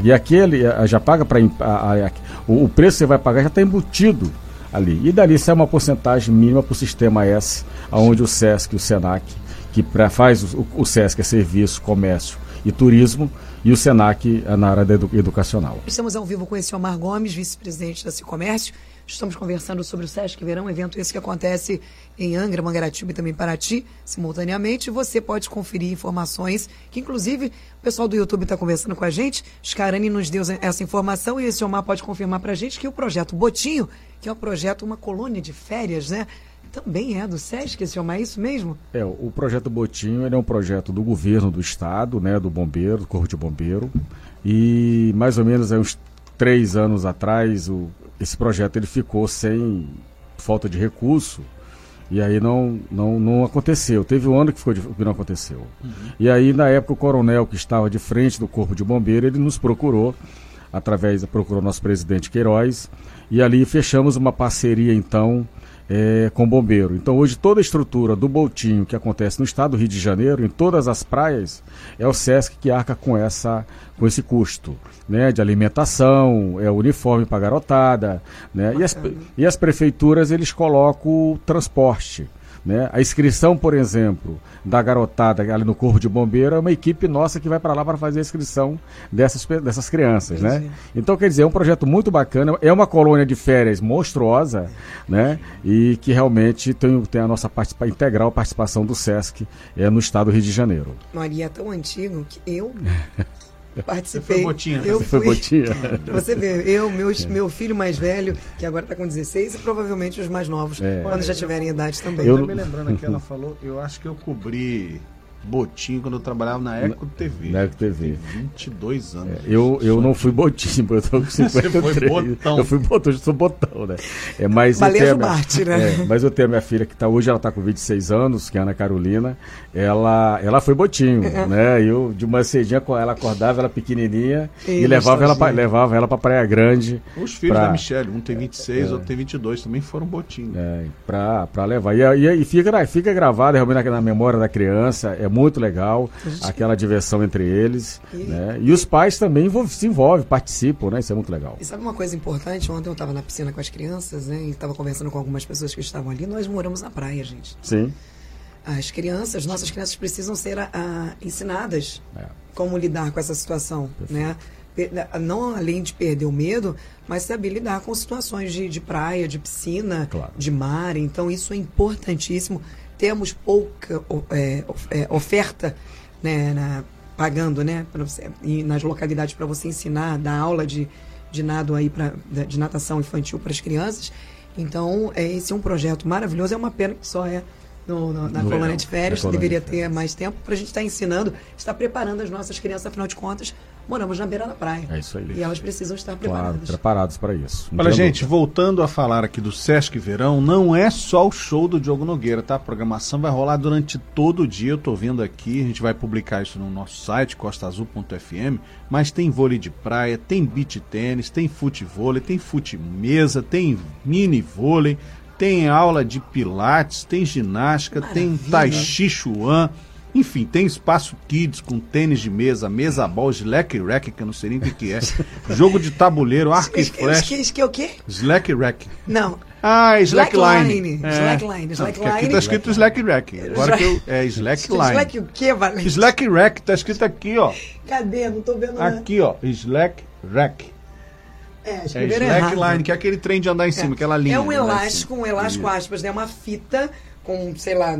[0.03, 1.39] E aquele eh, já paga para
[2.47, 4.31] o, o preço que você vai pagar já está embutido
[4.73, 4.99] ali.
[5.07, 8.79] E dali sai uma porcentagem mínima para o sistema S, onde o SESC e o
[8.79, 9.23] SENAC,
[9.71, 13.29] que pra, faz o, o SESC é serviço, comércio e turismo,
[13.63, 15.77] e o SENAC é na área edu educacional.
[15.85, 18.73] Estamos ao vivo com esse Omar Gomes, vice-presidente da Cicomércio.
[19.11, 21.81] Estamos conversando sobre o Sesc Verão, evento esse que acontece
[22.17, 24.89] em Angra, Mangaratiba e também Paraty, simultaneamente.
[24.89, 29.43] Você pode conferir informações que, inclusive, o pessoal do YouTube está conversando com a gente.
[29.61, 32.91] Scarani nos deu essa informação e esse Omar pode confirmar para a gente que o
[32.91, 33.87] projeto Botinho,
[34.21, 36.25] que é um projeto, uma colônia de férias, né?
[36.71, 38.77] também é do SESC, esse homem, é isso mesmo?
[38.93, 43.07] É, o projeto Botinho é um projeto do governo do estado, né, do bombeiro, do
[43.07, 43.91] corpo de bombeiro,
[44.45, 45.99] e mais ou menos há uns
[46.37, 47.89] três anos atrás o,
[48.23, 49.89] esse projeto ele ficou sem
[50.37, 51.41] falta de recurso
[52.11, 54.03] e aí não, não, não aconteceu.
[54.03, 55.65] Teve um ano que, ficou de, que não aconteceu.
[55.81, 55.91] Uhum.
[56.19, 59.39] E aí, na época, o coronel que estava de frente do Corpo de Bombeiro, ele
[59.39, 60.13] nos procurou,
[60.73, 62.91] através, procurou nosso presidente Queiroz,
[63.29, 65.47] e ali fechamos uma parceria, então,
[65.93, 66.95] é, com bombeiro.
[66.95, 70.45] Então hoje toda a estrutura do Boltinho que acontece no estado do Rio de Janeiro,
[70.45, 71.61] em todas as praias,
[71.99, 73.65] é o SESC que arca com, essa,
[73.99, 74.77] com esse custo.
[75.09, 78.97] Né, de alimentação, é o uniforme para garotada, né, e as,
[79.37, 82.29] e as prefeituras eles colocam o transporte.
[82.65, 82.89] Né?
[82.93, 87.39] A inscrição, por exemplo, da garotada ali no Corpo de Bombeiro é uma equipe nossa
[87.39, 88.79] que vai para lá para fazer a inscrição
[89.11, 90.41] dessas, dessas crianças.
[90.41, 90.69] Né?
[90.95, 94.69] Então, quer dizer, é um projeto muito bacana, é uma colônia de férias monstruosa
[95.09, 95.39] né?
[95.65, 100.25] e que realmente tem, tem a nossa participa, integral participação do SESC é, no estado
[100.25, 100.95] do Rio de Janeiro.
[101.13, 102.73] Maria é tão antigo que eu
[103.85, 104.37] Participei.
[104.37, 104.81] Foi botinha.
[104.83, 105.65] Eu Você foi botinha.
[106.11, 110.19] Você vê, eu, meu, meu filho mais velho, que agora está com 16, e provavelmente
[110.19, 111.01] os mais novos, é.
[111.01, 112.25] quando já tiverem idade também.
[112.25, 115.01] Eu me lembrando que ela falou, eu acho que eu cobri
[115.43, 117.49] botinho quando eu trabalhava na Eco TV.
[117.49, 118.17] Na Eco TV.
[118.33, 119.33] 22 anos.
[119.33, 121.51] É, eu, eu não fui botinho, eu tô com 53.
[121.51, 122.57] Você foi botão.
[122.57, 123.95] Eu fui botão, eu sou botão, né?
[124.39, 125.93] É, mas Baleia eu tenho Marte, né?
[125.93, 128.49] É, mas eu tenho a minha filha que tá, hoje ela está com 26 anos,
[128.49, 129.37] que é a Ana Carolina.
[129.73, 131.47] Ela, ela foi botinho, uhum.
[131.47, 131.81] né?
[131.81, 135.95] Eu de uma cedinha com ela acordava, ela pequenininha e, e levava, ela pra, levava
[135.95, 137.01] ela para Praia Grande.
[137.17, 140.53] Os filhos pra, da Michelle, um tem 26, é, outro tem 22, também foram botinho.
[140.55, 141.95] É, para levar.
[141.95, 146.09] E, e, e, fica, fica gravado realmente na, na memória da criança, é muito legal,
[146.25, 146.45] gente...
[146.45, 148.01] aquela diversão entre eles.
[148.13, 148.17] E...
[148.17, 148.59] Né?
[148.61, 150.99] e os pais também se envolvem, participam, né?
[150.99, 151.57] Isso é muito legal.
[151.59, 152.71] E sabe uma coisa importante?
[152.71, 154.41] Ontem eu estava na piscina com as crianças, né?
[154.43, 156.27] E estava conversando com algumas pessoas que estavam ali.
[156.27, 157.57] Nós moramos na praia, gente.
[157.61, 157.93] Sim.
[158.65, 162.25] As crianças, nossas crianças precisam ser a, a, ensinadas é.
[162.53, 164.35] como lidar com essa situação, né?
[165.19, 166.75] Não além de perder o medo,
[167.07, 170.31] mas saber lidar com situações de, de praia, de piscina, claro.
[170.37, 170.95] de mar.
[170.95, 172.61] Então, isso é importantíssimo
[173.01, 175.75] temos pouca é, é, oferta
[176.21, 176.83] né, na,
[177.17, 178.29] pagando né, você,
[178.63, 180.87] nas localidades para você ensinar, dar aula de,
[181.31, 182.13] de nado aí pra,
[182.47, 184.13] de natação infantil para as crianças.
[184.55, 186.53] Então, é, esse é um projeto maravilhoso.
[186.53, 187.41] É uma pena que só é
[187.91, 189.89] no, no, na no colônia de férias, deveria de férias.
[189.89, 193.07] ter mais tempo para a gente estar tá ensinando, estar preparando as nossas crianças, afinal
[193.07, 193.53] de contas,
[193.87, 194.87] moramos na beira da praia.
[194.89, 195.33] É isso aí.
[195.35, 196.51] E elas precisam estar preparadas.
[196.53, 197.67] Claro, preparados para isso.
[197.71, 201.67] Não Olha, gente, voltando a falar aqui do Sesc Verão, não é só o show
[201.67, 202.55] do Diogo Nogueira, tá?
[202.55, 205.93] A programação vai rolar durante todo o dia, eu tô vendo aqui, a gente vai
[205.93, 211.47] publicar isso no nosso site, costaazul.fm, mas tem vôlei de praia, tem beach tênis, tem
[211.47, 214.97] futevôlei, tem fute mesa, tem mini vôlei,
[215.41, 218.37] tem aula de pilates, tem ginástica, Maravilha.
[218.37, 219.71] tem tai chi chuan,
[220.13, 224.33] enfim, tem espaço kids com tênis de mesa, mesa ball, slack rack, que eu não
[224.33, 224.99] sei nem o que, que é.
[225.49, 227.31] Jogo de tabuleiro, arco e flash.
[227.31, 227.89] Isso que é o quê?
[228.07, 228.87] Slack rack.
[229.07, 229.39] Não.
[229.63, 230.73] Ah, slackline.
[230.73, 230.99] Slackline.
[231.03, 231.09] É.
[231.09, 231.73] Slackline.
[231.73, 232.11] Slackline.
[232.11, 233.39] Aqui tá escrito slack rack.
[233.39, 234.91] Agora que eu, é slackline.
[234.91, 235.87] Slack o quê, Valente?
[235.87, 237.51] Slack rack, tá escrito aqui, ó.
[237.87, 238.29] Cadê?
[238.29, 238.99] Não tô vendo nada.
[238.99, 240.70] Aqui, ó, slack rack.
[241.63, 243.93] É, é slackline, que é aquele trem de andar em cima, é.
[243.93, 244.35] aquela linha.
[244.35, 246.09] É um elástico, um elástico aspas, né?
[246.09, 246.89] Uma fita
[247.23, 247.97] com, sei lá,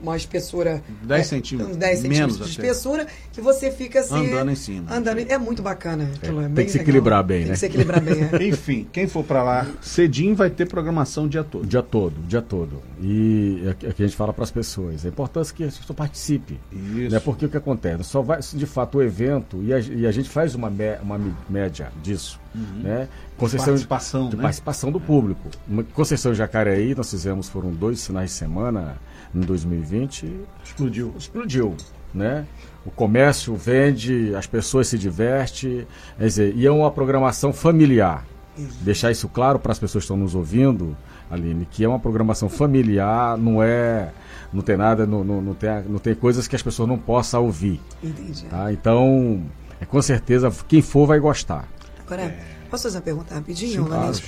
[0.00, 0.82] uma espessura.
[1.02, 1.76] 10 é, centímetros.
[1.76, 4.28] 10 centímetros de espessura, que você fica assim.
[4.28, 4.94] Andando em cima.
[4.94, 6.10] Andando, é muito bacana.
[6.22, 7.46] É, é tem que se equilibrar bem, tem né?
[7.46, 8.44] Tem que se equilibrar bem, é.
[8.48, 11.64] Enfim, quem for para lá cedinho vai ter programação o dia todo.
[11.64, 12.82] O dia todo, o dia todo.
[13.00, 15.04] E é, é que a gente fala para as pessoas.
[15.04, 16.60] A importância que a pessoa participe.
[16.70, 17.14] Isso.
[17.14, 17.20] Né?
[17.20, 18.04] Porque o que acontece?
[18.04, 21.18] Só vai, de fato, o evento, e a, e a gente faz uma, me, uma
[21.48, 22.38] média disso.
[22.54, 22.82] Uhum.
[22.82, 23.08] Né?
[23.40, 24.42] Conceição, de participação, de né?
[24.42, 25.48] participação do público.
[25.94, 28.96] Conceição Jacareí, nós fizemos, foram dois finais de semana
[29.34, 30.40] em 2020.
[30.62, 31.14] Explodiu.
[31.18, 31.74] Explodiu,
[32.12, 32.46] né?
[32.84, 35.86] O comércio vende, as pessoas se divertem,
[36.18, 38.26] quer dizer, e é uma programação familiar.
[38.58, 38.78] Isso.
[38.82, 40.96] Deixar isso claro para as pessoas que estão nos ouvindo,
[41.30, 44.10] Aline, que é uma programação familiar, não é
[44.52, 47.44] não tem nada, não, não, não, tem, não tem coisas que as pessoas não possam
[47.44, 47.80] ouvir.
[48.02, 48.44] Entendi.
[48.46, 48.72] Tá?
[48.72, 49.42] Então,
[49.80, 51.68] é, com certeza, quem for vai gostar.
[52.04, 52.59] Agora, é...
[52.70, 54.20] posso fazer uma pergunta rapidinho, Sim, claro.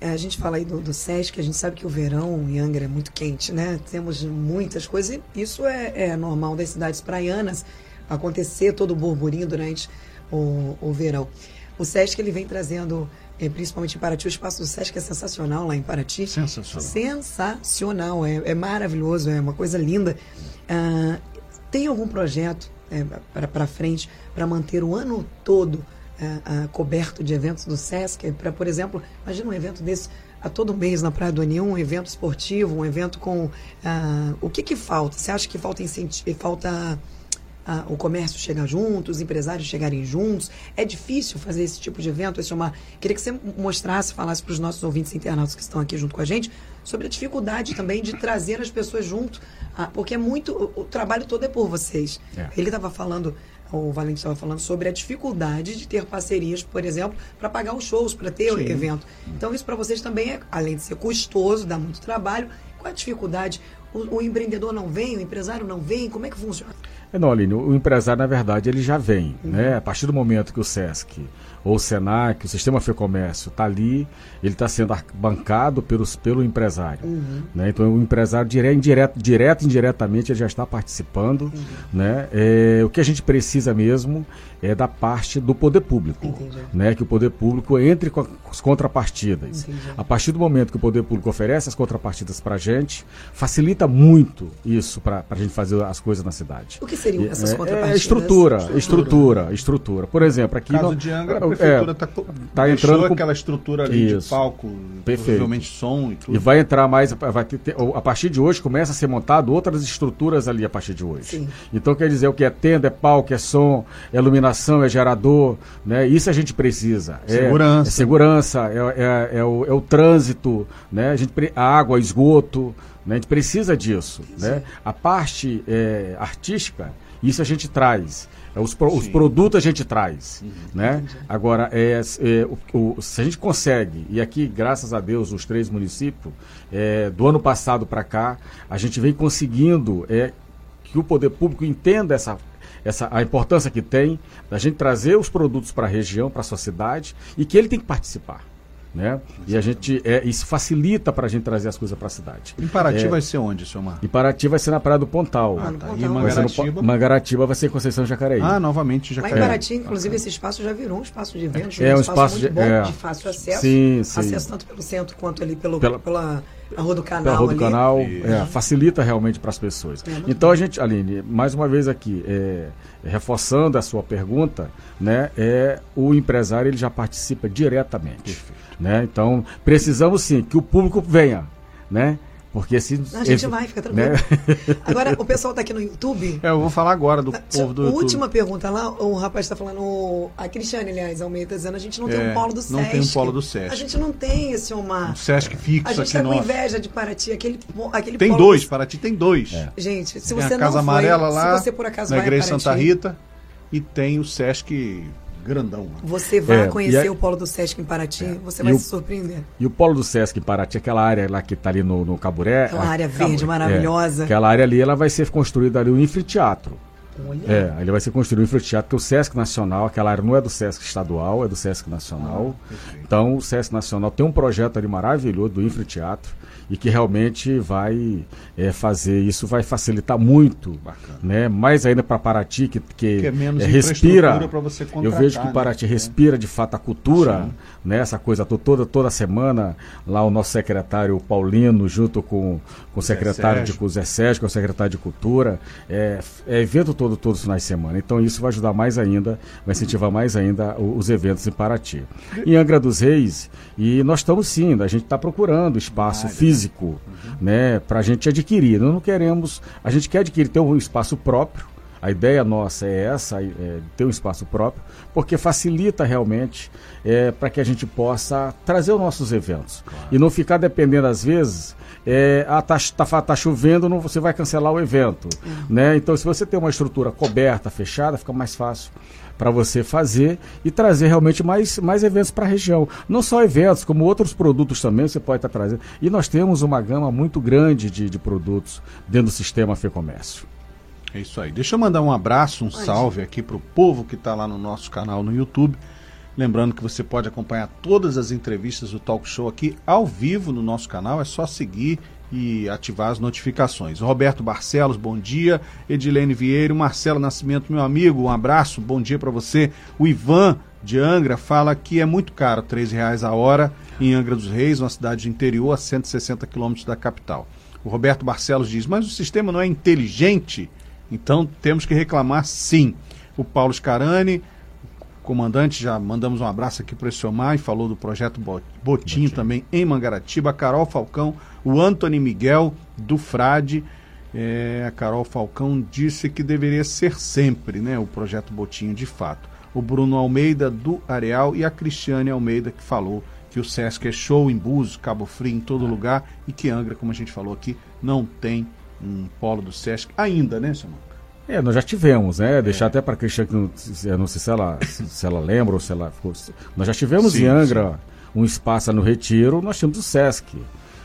[0.00, 2.60] É, a gente fala aí do, do SESC, a gente sabe que o verão em
[2.60, 3.80] Angra é muito quente, né?
[3.90, 7.64] Temos muitas coisas e isso é, é normal das cidades praianas
[8.08, 9.90] acontecer todo o burburinho durante
[10.30, 11.28] o, o verão.
[11.76, 13.08] O SESC ele vem trazendo,
[13.38, 16.26] é, principalmente em Paraty, o espaço do SESC é sensacional lá em Paraty.
[16.26, 16.88] Sensacional.
[16.88, 20.16] Sensacional, é, é maravilhoso, é uma coisa linda.
[20.68, 21.18] Ah,
[21.70, 23.04] tem algum projeto é,
[23.46, 25.84] para frente para manter o ano todo
[26.20, 30.08] uh, uh, coberto de eventos do SESC, para, por exemplo, imagina um evento desse
[30.40, 33.50] a todo mês na Praia do Aninho um evento esportivo, um evento com.
[33.84, 35.18] Ah, o que, que falta?
[35.18, 36.98] Você acha que falta incentivo, falta
[37.66, 40.50] ah, o comércio chegar junto, os empresários chegarem juntos?
[40.76, 42.40] É difícil fazer esse tipo de evento?
[42.40, 42.72] Esse é uma...
[43.00, 46.20] Queria que você mostrasse, falasse para os nossos ouvintes internautas que estão aqui junto com
[46.20, 46.50] a gente
[46.84, 49.40] sobre a dificuldade também de trazer as pessoas junto,
[49.76, 50.52] ah, porque é muito.
[50.52, 52.18] O, o, trabalho todo é por vocês.
[52.36, 52.48] É.
[52.56, 53.36] Ele estava falando
[53.72, 57.84] o Valente estava falando sobre a dificuldade de ter parcerias, por exemplo, para pagar os
[57.84, 58.56] shows, para ter Sim.
[58.56, 59.06] o evento.
[59.26, 62.94] Então, isso para vocês também é, além de ser custoso, dá muito trabalho, qual a
[62.94, 63.60] dificuldade?
[63.92, 66.74] O, o empreendedor não vem, o empresário não vem, como é que funciona?
[67.12, 69.34] É, não, Aline, o empresário, na verdade, ele já vem.
[69.42, 69.50] Uhum.
[69.52, 69.76] Né?
[69.76, 71.26] A partir do momento que o SESC
[71.64, 74.06] ou o SENAC, o Sistema FEComércio, está ali,
[74.42, 77.04] ele está sendo bancado pelos, pelo empresário.
[77.04, 77.42] Uhum.
[77.54, 77.68] Né?
[77.70, 81.42] Então, o empresário, direto, direto, direto indiretamente, ele já está participando.
[81.42, 81.52] Uhum.
[81.92, 82.28] Né?
[82.32, 84.26] É, o que a gente precisa mesmo
[84.62, 86.34] é da parte do poder público.
[86.72, 86.94] Né?
[86.94, 89.62] Que o poder público entre com as contrapartidas.
[89.62, 89.78] Entendi.
[89.96, 93.86] A partir do momento que o poder público oferece as contrapartidas para a gente, facilita
[93.86, 96.78] muito isso para a gente fazer as coisas na cidade.
[96.80, 97.94] O que seriam essas é, contrapartidas?
[97.94, 100.06] É estrutura, estrutura, estrutura, estrutura.
[100.06, 100.72] Por exemplo, aqui...
[100.72, 104.20] No caso de Angra, a prefeitura está é, tá entrando com aquela estrutura ali isso.
[104.20, 104.70] de palco,
[105.04, 106.34] provavelmente som e tudo.
[106.34, 109.82] E vai entrar mais, vai ter, a partir de hoje começa a ser montado outras
[109.82, 111.24] estruturas ali a partir de hoje.
[111.24, 111.48] Sim.
[111.72, 114.47] Então quer dizer o que é tenda, é palco, é som, é iluminação,
[114.84, 116.06] é gerador, né?
[116.06, 117.20] Isso a gente precisa.
[117.26, 117.88] Segurança.
[117.88, 121.10] É, é segurança, é, é, é, o, é o trânsito, né?
[121.10, 123.14] A, gente, a água, esgoto, né?
[123.14, 124.62] A gente precisa disso, né?
[124.84, 128.28] A parte é, artística, isso a gente traz.
[128.54, 130.50] É, os, pro, os produtos a gente traz, uhum.
[130.74, 131.04] né?
[131.28, 135.44] Agora, é, é o, o, se a gente consegue, e aqui, graças a Deus, os
[135.44, 136.32] três municípios,
[136.72, 140.32] é, do ano passado para cá, a gente vem conseguindo é,
[140.82, 142.38] que o poder público entenda essa,
[142.88, 144.18] essa, a importância que tem
[144.50, 147.68] da gente trazer os produtos para a região, para a sua cidade, e que ele
[147.68, 148.44] tem que participar.
[148.94, 149.20] Né?
[149.46, 152.54] E a gente é, isso facilita para a gente trazer as coisas para a cidade.
[152.58, 153.98] Em Paraty é, vai ser onde, senhor Mar?
[154.02, 155.58] Em Paraty vai ser na Praia do Pontal.
[155.60, 155.88] Ah, tá.
[155.94, 156.82] E em Mangaratiba?
[156.82, 158.40] Mangaratiba vai ser Conceição Jacareí.
[158.40, 159.38] Ah, novamente Jacareí.
[159.38, 162.10] Lá em Paraty, inclusive, esse espaço já virou um espaço de eventos, é um espaço,
[162.10, 163.60] espaço muito de, bom, é, de fácil acesso.
[163.60, 164.20] Sim, sim.
[164.20, 166.42] Acesso tanto pelo centro quanto ali pelo, pela, pela
[166.76, 167.24] a Rua do Canal.
[167.24, 170.04] Pela Rua do Canal, é, facilita realmente para as pessoas.
[170.06, 172.68] É, então a gente, Aline, mais uma vez aqui, é,
[173.04, 178.38] reforçando a sua pergunta, né, é, o empresário ele já participa diretamente.
[178.78, 179.02] Né?
[179.04, 181.44] Então, precisamos sim que o público venha.
[181.90, 182.18] Né?
[182.52, 183.00] Porque se.
[183.14, 184.10] a gente vai, fica tranquilo.
[184.10, 184.18] Né?
[184.84, 186.40] Agora, o pessoal está aqui no YouTube.
[186.42, 187.82] É, eu vou falar agora do tá, povo do.
[187.84, 188.02] YouTube.
[188.02, 190.30] Última pergunta lá, o rapaz está falando.
[190.36, 192.72] A Cristiane, aliás, Almeida, dizendo a gente não é, tem um polo do Sesc.
[192.72, 193.72] Não tem um polo do Sesc.
[193.72, 195.12] A gente não tem esse Omar.
[195.12, 197.32] Um Sesc fixo A gente está com inveja de Paraty.
[197.32, 197.60] Aquele,
[197.92, 198.68] aquele tem dois, do...
[198.68, 199.52] Paraty tem dois.
[199.52, 199.70] É.
[199.76, 202.16] Gente, se tem você a Casa não Amarela foi, lá, se você por acaso na
[202.16, 203.16] vai Igreja Santa Rita,
[203.70, 205.04] e tem o Sesc
[205.48, 205.84] grandão.
[205.84, 205.90] Né?
[206.04, 207.12] Você vai é, conhecer a...
[207.12, 208.34] o polo do Sesc em Paraty, é.
[208.44, 208.88] você vai e se o...
[208.88, 209.38] surpreender.
[209.58, 212.16] E o polo do Sesc em Paraty, aquela área lá que está ali no, no
[212.16, 212.66] Caburé.
[212.66, 212.88] Aquela a...
[212.88, 213.46] área verde Caburé.
[213.46, 214.22] maravilhosa.
[214.22, 216.78] É, aquela área ali, ela vai ser construída ali um anfiteatro.
[217.48, 220.40] É, ele vai ser construído um anfiteatro, porque o Sesc Nacional, aquela área não é
[220.40, 222.54] do Sesc estadual, é do Sesc Nacional.
[222.70, 226.32] Ah, então, o Sesc Nacional tem um projeto ali maravilhoso do anfiteatro
[226.70, 228.24] e que realmente vai
[228.56, 231.18] é, fazer isso vai facilitar muito, Bacana.
[231.22, 231.48] né?
[231.48, 234.38] Mais ainda para Paraty que, que, que é menos é, respira.
[235.02, 235.90] eu vejo que Paraty né?
[235.92, 237.50] respira de fato a cultura, Sim.
[237.84, 237.98] né?
[237.98, 239.76] Essa coisa toda toda semana
[240.06, 242.60] lá o nosso secretário Paulino junto com,
[242.92, 246.92] com o secretário de com Zé Sérgio, com o secretário de Cultura, é, é evento
[246.92, 247.98] todo todos os finais de semana.
[247.98, 252.02] Então isso vai ajudar mais ainda, vai incentivar mais ainda os eventos em Paraty.
[252.44, 256.57] Em Angra dos Reis e nós estamos sim, a gente está procurando espaço ah, físico
[256.58, 257.36] físico, uhum.
[257.40, 258.80] né, para a gente adquirir.
[258.80, 261.66] Nós não queremos, a gente quer adquirir, ter um espaço próprio.
[262.00, 264.80] A ideia nossa é essa, é, ter um espaço próprio,
[265.12, 266.70] porque facilita realmente
[267.04, 269.82] é, para que a gente possa trazer os nossos eventos.
[269.84, 270.06] Claro.
[270.12, 271.74] E não ficar dependendo, às vezes,
[272.06, 275.28] é, ah, tá, tá, tá chovendo, não, você vai cancelar o evento.
[275.44, 275.64] Uhum.
[275.68, 275.96] Né?
[275.96, 278.92] Então, se você tem uma estrutura coberta, fechada, fica mais fácil
[279.38, 282.88] para você fazer e trazer realmente mais, mais eventos para a região.
[283.08, 285.80] Não só eventos, como outros produtos também você pode estar tá trazendo.
[286.02, 290.46] E nós temos uma gama muito grande de, de produtos dentro do sistema FEComércio.
[291.14, 291.50] É isso aí.
[291.50, 294.58] Deixa eu mandar um abraço, um salve aqui para o povo que está lá no
[294.58, 295.78] nosso canal no YouTube.
[296.36, 300.62] Lembrando que você pode acompanhar todas as entrevistas do Talk Show aqui ao vivo no
[300.62, 301.20] nosso canal.
[301.20, 301.98] É só seguir
[302.30, 304.00] e ativar as notificações.
[304.00, 305.60] Roberto Barcelos, bom dia.
[305.88, 309.70] Edilene Vieira, Marcelo Nascimento, meu amigo, um abraço, bom dia para você.
[309.98, 314.36] O Ivan de Angra fala que é muito caro, R$ reais a hora em Angra
[314.36, 317.48] dos Reis, uma cidade interior a 160 quilômetros da capital.
[317.84, 320.70] O Roberto Barcelos diz, mas o sistema não é inteligente?
[321.10, 322.94] Então temos que reclamar sim.
[323.36, 324.42] O Paulo Scarani
[325.28, 328.40] comandante, já mandamos um abraço aqui para o Esiomar e falou do projeto
[328.82, 333.84] Botinho, também em Mangaratiba, a Carol Falcão, o Antony Miguel do Frade.
[334.34, 339.50] É, a Carol Falcão disse que deveria ser sempre né, o projeto Botinho de fato.
[339.74, 344.12] O Bruno Almeida do Areal e a Cristiane Almeida que falou que o Sesc é
[344.12, 347.52] show em Búzios, Cabo Frio, em todo lugar e que Angra, como a gente falou
[347.52, 348.66] aqui, não tem
[349.02, 351.07] um polo do Sesc ainda, né, senhor?
[351.48, 352.60] É, nós já tivemos, né?
[352.60, 352.88] Deixar é.
[352.88, 353.70] até para a Cristiane, não,
[354.18, 356.32] não sei se ela, se ela lembra ou se ela ficou.
[356.76, 358.40] Nós já tivemos sim, em Angra sim.
[358.40, 360.58] um espaço no Retiro, nós tínhamos o Sesc.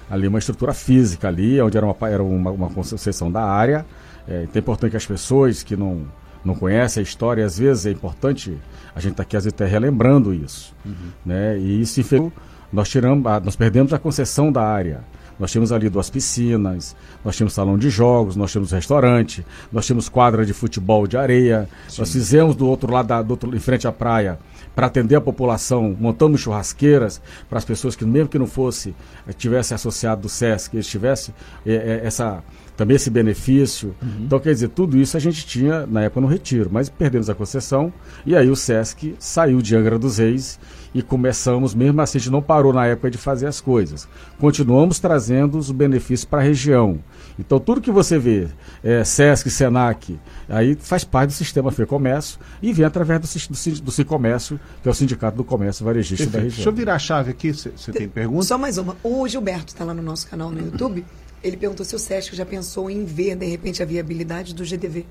[0.09, 3.85] Ali uma estrutura física ali, onde era uma, era uma, uma concessão da área.
[4.27, 6.05] É, então é importante que as pessoas que não,
[6.43, 8.57] não conhecem a história, às vezes é importante
[8.95, 10.73] a gente está aqui às vezes até relembrando isso.
[10.85, 10.93] Uhum.
[11.25, 11.57] Né?
[11.57, 12.31] E isso
[12.71, 15.01] nós tiramos, nós perdemos a concessão da área.
[15.39, 20.09] Nós tínhamos ali duas piscinas, nós tínhamos salão de jogos, nós tínhamos restaurante, nós tínhamos
[20.09, 22.01] quadra de futebol de areia, Sim.
[22.01, 24.39] nós fizemos do outro lado, da, do outro, em frente à praia,
[24.75, 28.95] para atender a população, montamos churrasqueiras para as pessoas que, mesmo que não fosse,
[29.27, 31.33] eh, tivesse associado do SESC, eles tivessem
[31.65, 32.43] é, é, essa
[32.75, 33.95] também esse benefício.
[34.01, 34.25] Uhum.
[34.25, 37.35] Então, quer dizer, tudo isso a gente tinha na época no retiro, mas perdemos a
[37.35, 37.93] concessão
[38.25, 40.59] e aí o SESC saiu de Angra dos Reis
[40.93, 44.07] e começamos, mesmo assim, a gente não parou na época de fazer as coisas.
[44.39, 46.99] Continuamos trazendo os benefícios para a região.
[47.39, 48.47] Então, tudo que você vê,
[48.83, 53.91] é, SESC, SENAC, aí faz parte do sistema FEComércio e vem através do, do, do
[53.91, 56.55] Cicomércio, que é o Sindicato do Comércio Varejista da região.
[56.55, 58.43] Deixa eu virar a chave aqui, você tem pergunta?
[58.43, 58.95] Só mais uma.
[59.03, 61.03] O Gilberto está lá no nosso canal no YouTube.
[61.43, 65.05] Ele perguntou se o SESC já pensou em ver, de repente, a viabilidade do GDV.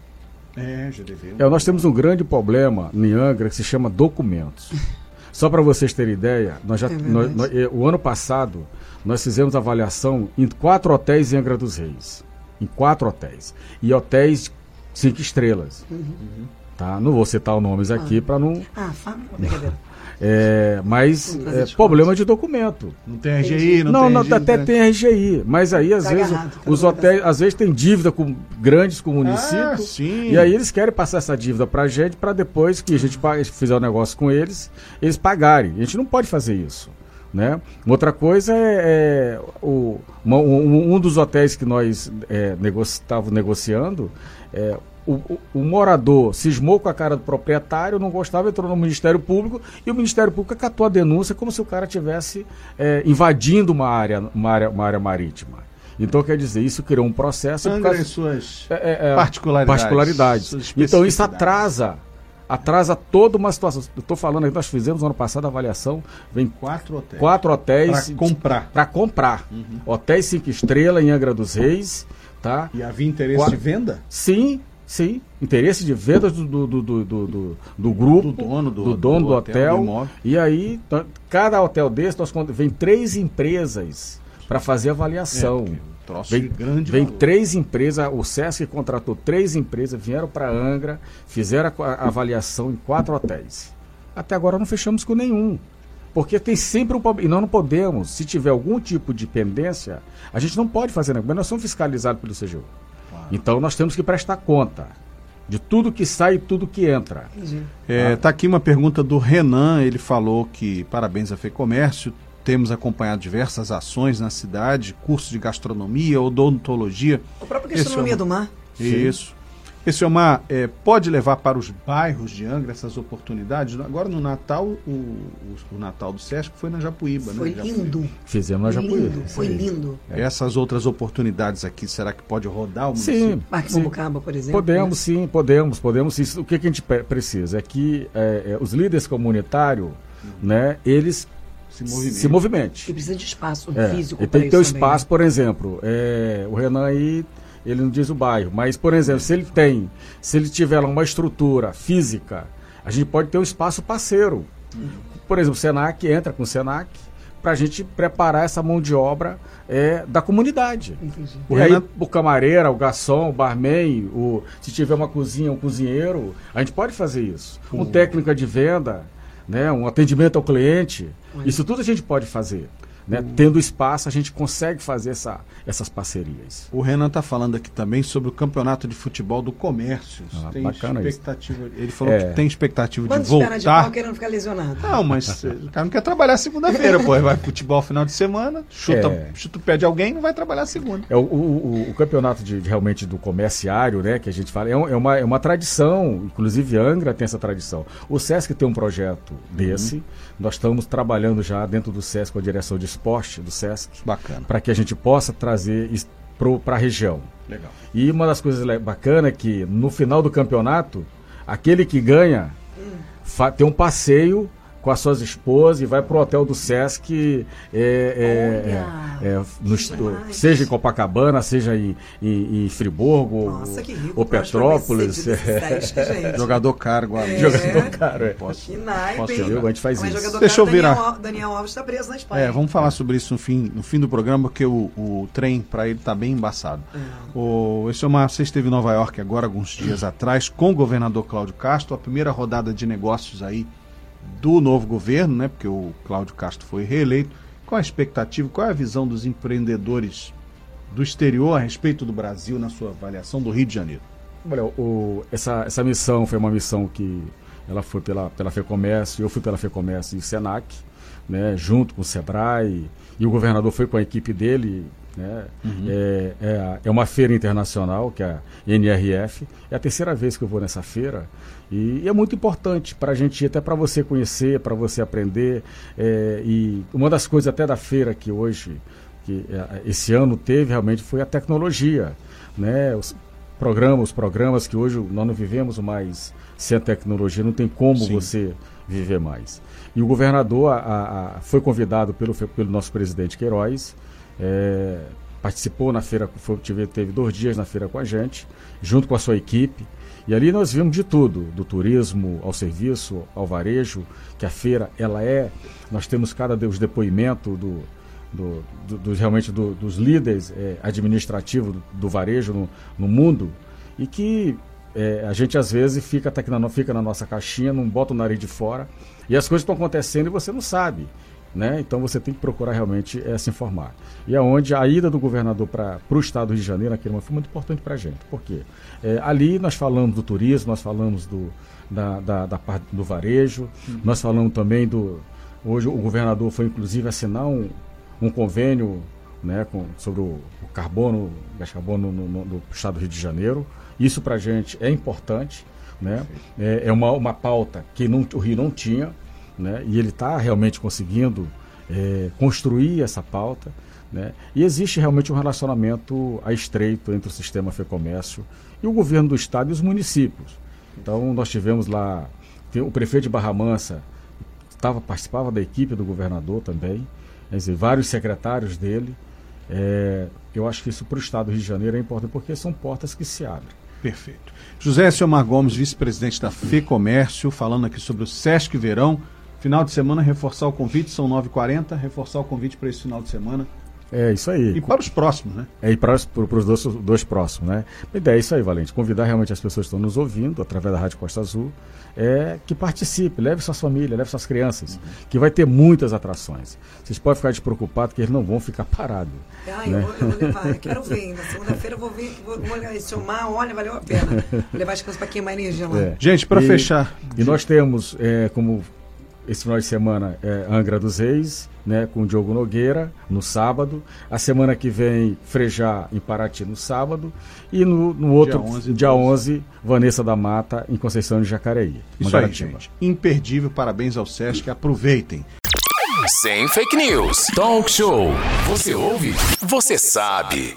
[0.56, 1.34] É, GDV.
[1.38, 4.70] É, nós temos um grande problema em Angra que se chama documentos.
[5.32, 8.66] Só para vocês terem ideia, nós já, é nós, nós, eh, o ano passado
[9.04, 12.22] nós fizemos avaliação em quatro hotéis em Angra dos Reis.
[12.60, 13.54] Em quatro hotéis.
[13.82, 14.52] E hotéis
[14.94, 15.84] cinco estrelas.
[15.90, 16.46] Uhum.
[16.76, 17.00] Tá?
[17.00, 18.22] Não vou citar os nomes aqui ah.
[18.22, 18.62] para não.
[18.76, 19.18] Ah, fala.
[20.24, 22.94] É, mas é, problema de documento.
[23.04, 24.12] Não tem RGI, não, não tem.
[24.12, 27.54] Não, RGI, até tem RGI, mas aí às tá vezes agarrado, os hotéis às vezes
[27.54, 29.58] tem dívida com grandes com o município.
[29.58, 32.98] Ah, e aí eles querem passar essa dívida para a gente para depois que a
[32.98, 33.18] gente
[33.50, 34.70] fizer o negócio com eles,
[35.02, 35.72] eles pagarem.
[35.72, 36.88] A gente não pode fazer isso.
[37.35, 37.61] Né?
[37.85, 44.11] Outra coisa é, é o, uma, um, um, dos hotéis que nós é, estávamos negociando,
[44.52, 48.76] é, o, o, o, morador cismou com a cara do proprietário, não gostava, entrou no
[48.76, 52.46] Ministério Público e o Ministério Público acatou a denúncia como se o cara estivesse
[52.78, 55.58] é, invadindo uma área, uma, área, uma área marítima.
[55.98, 57.68] Então, quer dizer, isso criou um processo.
[57.68, 59.82] Angra causa, suas é, é, é, particularidades.
[59.82, 60.74] particularidades.
[60.76, 61.98] Então, isso atrasa
[62.48, 63.82] atrasa toda uma situação.
[63.96, 67.20] Estou falando que nós fizemos ano passado a avaliação, vem quatro hotéis.
[67.20, 68.70] Quatro hotéis para comprar.
[68.70, 69.46] Para comprar.
[69.50, 69.80] Uhum.
[69.86, 72.06] Hotéis cinco estrelas em Angra dos Reis,
[72.42, 72.68] tá?
[72.74, 74.02] E havia interesse de venda?
[74.06, 74.60] Sim,
[74.92, 79.26] Sim, interesse de vendas do, do, do, do, do, grupo, do dono do, do dono
[79.26, 79.88] do, hotel.
[79.88, 80.78] hotel e aí,
[81.31, 85.64] cada hotel desse, nós, vem três empresas para fazer avaliação.
[85.66, 91.72] É, vem, grande vem três empresas, o SESC contratou três empresas, vieram para Angra, fizeram
[91.78, 93.72] a, a, avaliação em quatro hotéis.
[94.14, 95.59] Até agora não fechamos com nenhum.
[96.12, 97.26] Porque tem sempre um problema.
[97.26, 101.14] E nós não podemos, se tiver algum tipo de pendência, a gente não pode fazer,
[101.14, 102.62] mas nós somos fiscalizados pelo CGU.
[103.32, 104.88] Então nós temos que prestar conta
[105.48, 107.28] de tudo que sai e tudo que entra.
[107.36, 112.12] Está é, tá aqui uma pergunta do Renan, ele falou que parabéns à FEComércio,
[112.44, 117.20] temos acompanhado diversas ações na cidade, curso de gastronomia, odontologia.
[117.40, 118.50] A própria gastronomia é do mar.
[118.78, 119.34] Isso.
[119.34, 119.41] Esse
[120.04, 123.78] Omar é, pode levar para os bairros de Angra essas oportunidades?
[123.80, 127.56] Agora no Natal, o, o, o Natal do Sesc foi na Japuíba, foi né?
[127.56, 128.08] Foi lindo.
[128.24, 129.22] Fizemos na Japuíba.
[129.26, 129.98] Foi lindo.
[130.08, 130.20] É.
[130.20, 133.30] Essas outras oportunidades aqui, será que pode rodar o município?
[133.30, 133.42] Sim.
[133.50, 134.52] Parque Sambucaba, por exemplo.
[134.52, 135.16] Podemos, né?
[135.16, 136.40] sim, podemos, podemos sim.
[136.40, 140.30] O que, que a gente precisa é que é, é, os líderes comunitários, uhum.
[140.42, 141.26] né, eles
[141.70, 142.12] se movimentem.
[142.12, 142.90] Se movimente.
[142.90, 144.22] E precisa de espaço é, físico.
[144.22, 147.24] E tem que ter um espaço, por exemplo, é, o Renan aí
[147.64, 151.03] ele não diz o bairro, mas, por exemplo, se ele tem, se ele tiver uma
[151.03, 152.46] estrutura física,
[152.85, 154.44] a gente pode ter um espaço parceiro.
[155.29, 156.88] Por exemplo, o Senac entra com o Senac
[157.42, 160.96] para a gente preparar essa mão de obra é, da comunidade.
[161.03, 161.38] Entendi.
[161.51, 166.35] E aí, o camareira, o garçom, o barman, o, se tiver uma cozinha, um cozinheiro,
[166.55, 167.61] a gente pode fazer isso.
[167.72, 167.81] Uhum.
[167.81, 169.05] Um técnica de venda,
[169.48, 171.42] né, um atendimento ao cliente, uhum.
[171.44, 172.68] isso tudo a gente pode fazer.
[173.06, 173.24] Né?
[173.36, 176.68] Tendo espaço, a gente consegue fazer essa, essas parcerias.
[176.72, 180.24] O Renan está falando aqui também sobre o campeonato de futebol do comércio.
[180.34, 181.68] Ah, tem bacana expectativa.
[181.76, 182.28] Ele falou É.
[182.28, 183.90] que tem expectativa Quantos de pernas de pau voltar.
[183.92, 184.76] querendo ficar lesionado?
[184.82, 187.18] Não, mas eh, o cara não quer trabalhar segunda-feira, pô.
[187.20, 189.30] Vai futebol final de semana, chuta, É.
[189.34, 191.04] chuta o pé de alguém e não vai trabalhar segunda.
[191.10, 194.68] É o, o, o- campeonato de, de realmente do comerciário, né, que a gente fala,
[194.70, 197.84] é, um- é uma, é uma tradição, inclusive Angra tem essa tradição.
[198.08, 200.02] O Sesc tem um projeto desse,
[200.38, 204.42] nós estamos trabalhando já dentro do Sesc com a direção de esporte do Sesc, Bacana.
[204.46, 206.07] para que a gente possa trazer isso
[206.64, 207.20] para a região.
[207.48, 207.70] Legal.
[207.92, 211.05] E uma das coisas bacanas é que no final do campeonato,
[211.46, 212.50] aquele que ganha
[213.22, 214.48] fa- tem um passeio
[214.82, 217.78] com as suas esposas e vai pro hotel do Sesc, é,
[219.22, 223.94] é, é, é, no seja em Copacabana, seja em, em, em Friburgo Nossa, ou, que
[223.94, 224.12] rico.
[224.16, 225.14] ou Petrópolis.
[225.14, 225.94] de Sesc.
[226.36, 227.28] Jogador caro, agora.
[227.30, 227.38] É.
[227.38, 228.30] Jogador caro, é.
[228.30, 229.40] Posso, Que naipe, posso hein?
[229.40, 229.64] Entendeu?
[229.64, 230.40] A gente faz Mas isso.
[230.40, 231.06] Deixa eu caro, Daniel, virar.
[231.08, 232.44] Al- Daniel Alves está preso na Espanha.
[232.44, 235.60] É, vamos falar sobre isso no fim, no fim do programa, porque o, o trem
[235.60, 236.82] para ele tá bem embaçado.
[236.94, 236.98] É.
[237.38, 241.24] O, esse Omar, você esteve em Nova York agora, alguns dias atrás, com o governador
[241.24, 243.66] Cláudio Castro, a primeira rodada de negócios aí
[244.40, 245.48] do novo governo, né?
[245.48, 247.30] Porque o Cláudio Castro foi reeleito.
[247.66, 250.32] Qual a expectativa, qual a visão dos empreendedores
[250.94, 254.02] do exterior a respeito do Brasil na sua avaliação do Rio de Janeiro?
[254.50, 257.22] Olha, o- essa, essa missão foi uma missão que
[257.68, 260.64] ela foi pela, pela FEComércio, eu fui pela FEComércio e o SENAC,
[261.28, 264.85] né, junto com o SEBRAE, e o governador foi com a equipe dele.
[265.16, 265.44] Né,
[265.88, 270.38] é, é, a- é uma feira internacional, que é a NRF, é a terceira vez
[270.38, 271.29] que eu vou nessa feira,
[271.70, 275.03] e, e é muito importante para a gente ir, até para você conhecer, para você
[275.03, 275.62] aprender,
[275.98, 278.81] é, e uma das coisas até da feira que hoje,
[279.25, 282.12] que é, esse ano teve realmente foi a tecnologia,
[282.57, 283.14] né, os,
[283.59, 287.98] programas, os programas que hoje nós não vivemos mais sem a tecnologia, não tem como
[287.98, 288.14] Sim.
[288.14, 288.55] você
[288.88, 289.61] viver mais.
[289.94, 293.94] E o governador a- a- foi convidado pelo, pelo nosso presidente Queiroz,
[294.42, 294.98] é,
[295.40, 298.46] participou na feira, foi, tive- teve dois dias na feira com a gente,
[298.83, 299.87] junto com a sua equipe.
[300.26, 304.05] E ali nós vimos de tudo, do turismo ao serviço, ao varejo,
[304.38, 305.50] que a feira ela é.
[305.90, 307.81] Nós temos cada os depoimentos do,
[308.33, 313.50] do, do- dos- realmente do- dos líderes é, administrativos do, do varejo no, no mundo
[313.98, 314.57] e que
[314.94, 318.12] é, a gente às vezes fica, até que na, fica na nossa caixinha, não bota
[318.12, 318.88] o nariz de fora
[319.28, 321.09] e as coisas estão acontecendo e você não sabe.
[321.54, 321.80] Né?
[321.80, 323.94] Então você tem que procurar realmente é, se informar.
[324.26, 327.10] E é onde a ida do governador para o estado do Rio de Janeiro naquele
[327.10, 328.18] momento foi muito importante para a gente.
[328.30, 328.62] Por quê?
[329.02, 331.52] É, ali nós falamos do turismo, nós falamos do,
[331.90, 333.68] da, da, da parte do varejo,
[334.02, 335.20] nós falamos também do.
[335.64, 337.68] Hoje o governador foi inclusive assinar um,
[338.20, 339.02] um convênio
[339.42, 343.20] né, com, sobre o, o carbono, gás carbono no, no, no estado do Rio de
[343.20, 343.66] Janeiro.
[344.00, 345.66] Isso para a gente é importante.
[346.00, 346.26] Né?
[346.58, 349.12] É, é uma, uma pauta que não, o Rio não tinha
[349.62, 349.83] né?
[349.87, 351.48] e ele está realmente conseguindo
[351.90, 353.72] é, construir essa pauta.
[354.12, 354.33] Né?
[354.55, 358.44] E existe realmente um relacionamento a estreito entre o sistema FEComércio
[358.83, 360.59] e o governo do estado e os municípios.
[360.98, 362.29] Então nós tivemos lá
[362.77, 364.03] o prefeito de Barra Mansa
[364.83, 367.07] tava, participava da equipe do governador também,
[367.51, 369.14] dizer, vários secretários dele.
[369.70, 372.55] É, eu acho que isso para o estado do Rio de Janeiro é importante porque
[372.57, 373.70] são portas que se abrem.
[374.03, 374.53] Perfeito.
[374.81, 379.20] José Selmar Gomes, vice-presidente da FEComércio, falando aqui sobre o Sesc Verão.
[379.62, 383.29] Final de semana, reforçar o convite, são 9h40, reforçar o convite para esse final de
[383.29, 383.64] semana.
[384.11, 384.77] É isso aí.
[384.77, 385.66] E para os próximos, né?
[385.81, 387.85] É, e para os dois, dois próximos, né?
[388.12, 388.92] A ideia é isso aí, Valente.
[388.92, 391.72] Convidar realmente as pessoas que estão nos ouvindo, através da Rádio Costa Azul,
[392.16, 394.98] é, que participe, leve suas famílias, leve suas crianças,
[395.31, 396.77] que vai ter muitas atrações.
[397.05, 399.33] Vocês podem ficar despreocupados que eles não vão ficar parados.
[399.68, 399.98] Ah, né?
[399.98, 401.42] eu, vou, eu vou levar, eu quero ver ainda.
[401.44, 404.44] Segunda-feira eu vou ver, vou, vou olhar esse mar, olha, valeu a pena.
[404.51, 405.98] Vou levar as crianças para queimar energia lá.
[406.01, 406.16] É.
[406.18, 408.83] Gente, para E- fechar, E nós temos, é, como
[409.46, 414.02] esse final de semana, é, Angra dos Reis, né, com o Diogo Nogueira, no sábado.
[414.31, 417.33] A semana que vem, Frejá, em Paraty, no sábado.
[417.72, 419.22] E no, no outro, Dia 11 e dia 12.
[419.52, 422.00] 11, Vanessa da Mata, em Conceição de Jacareí.
[422.20, 422.90] isso aí, gente.
[423.00, 425.44] Imperdível, parabéns ao Sesc, aproveitem.
[426.40, 427.46] Sem fake news.
[427.55, 428.31] Talk show.
[428.68, 429.35] Você ouve?
[429.61, 430.76] Você sabe.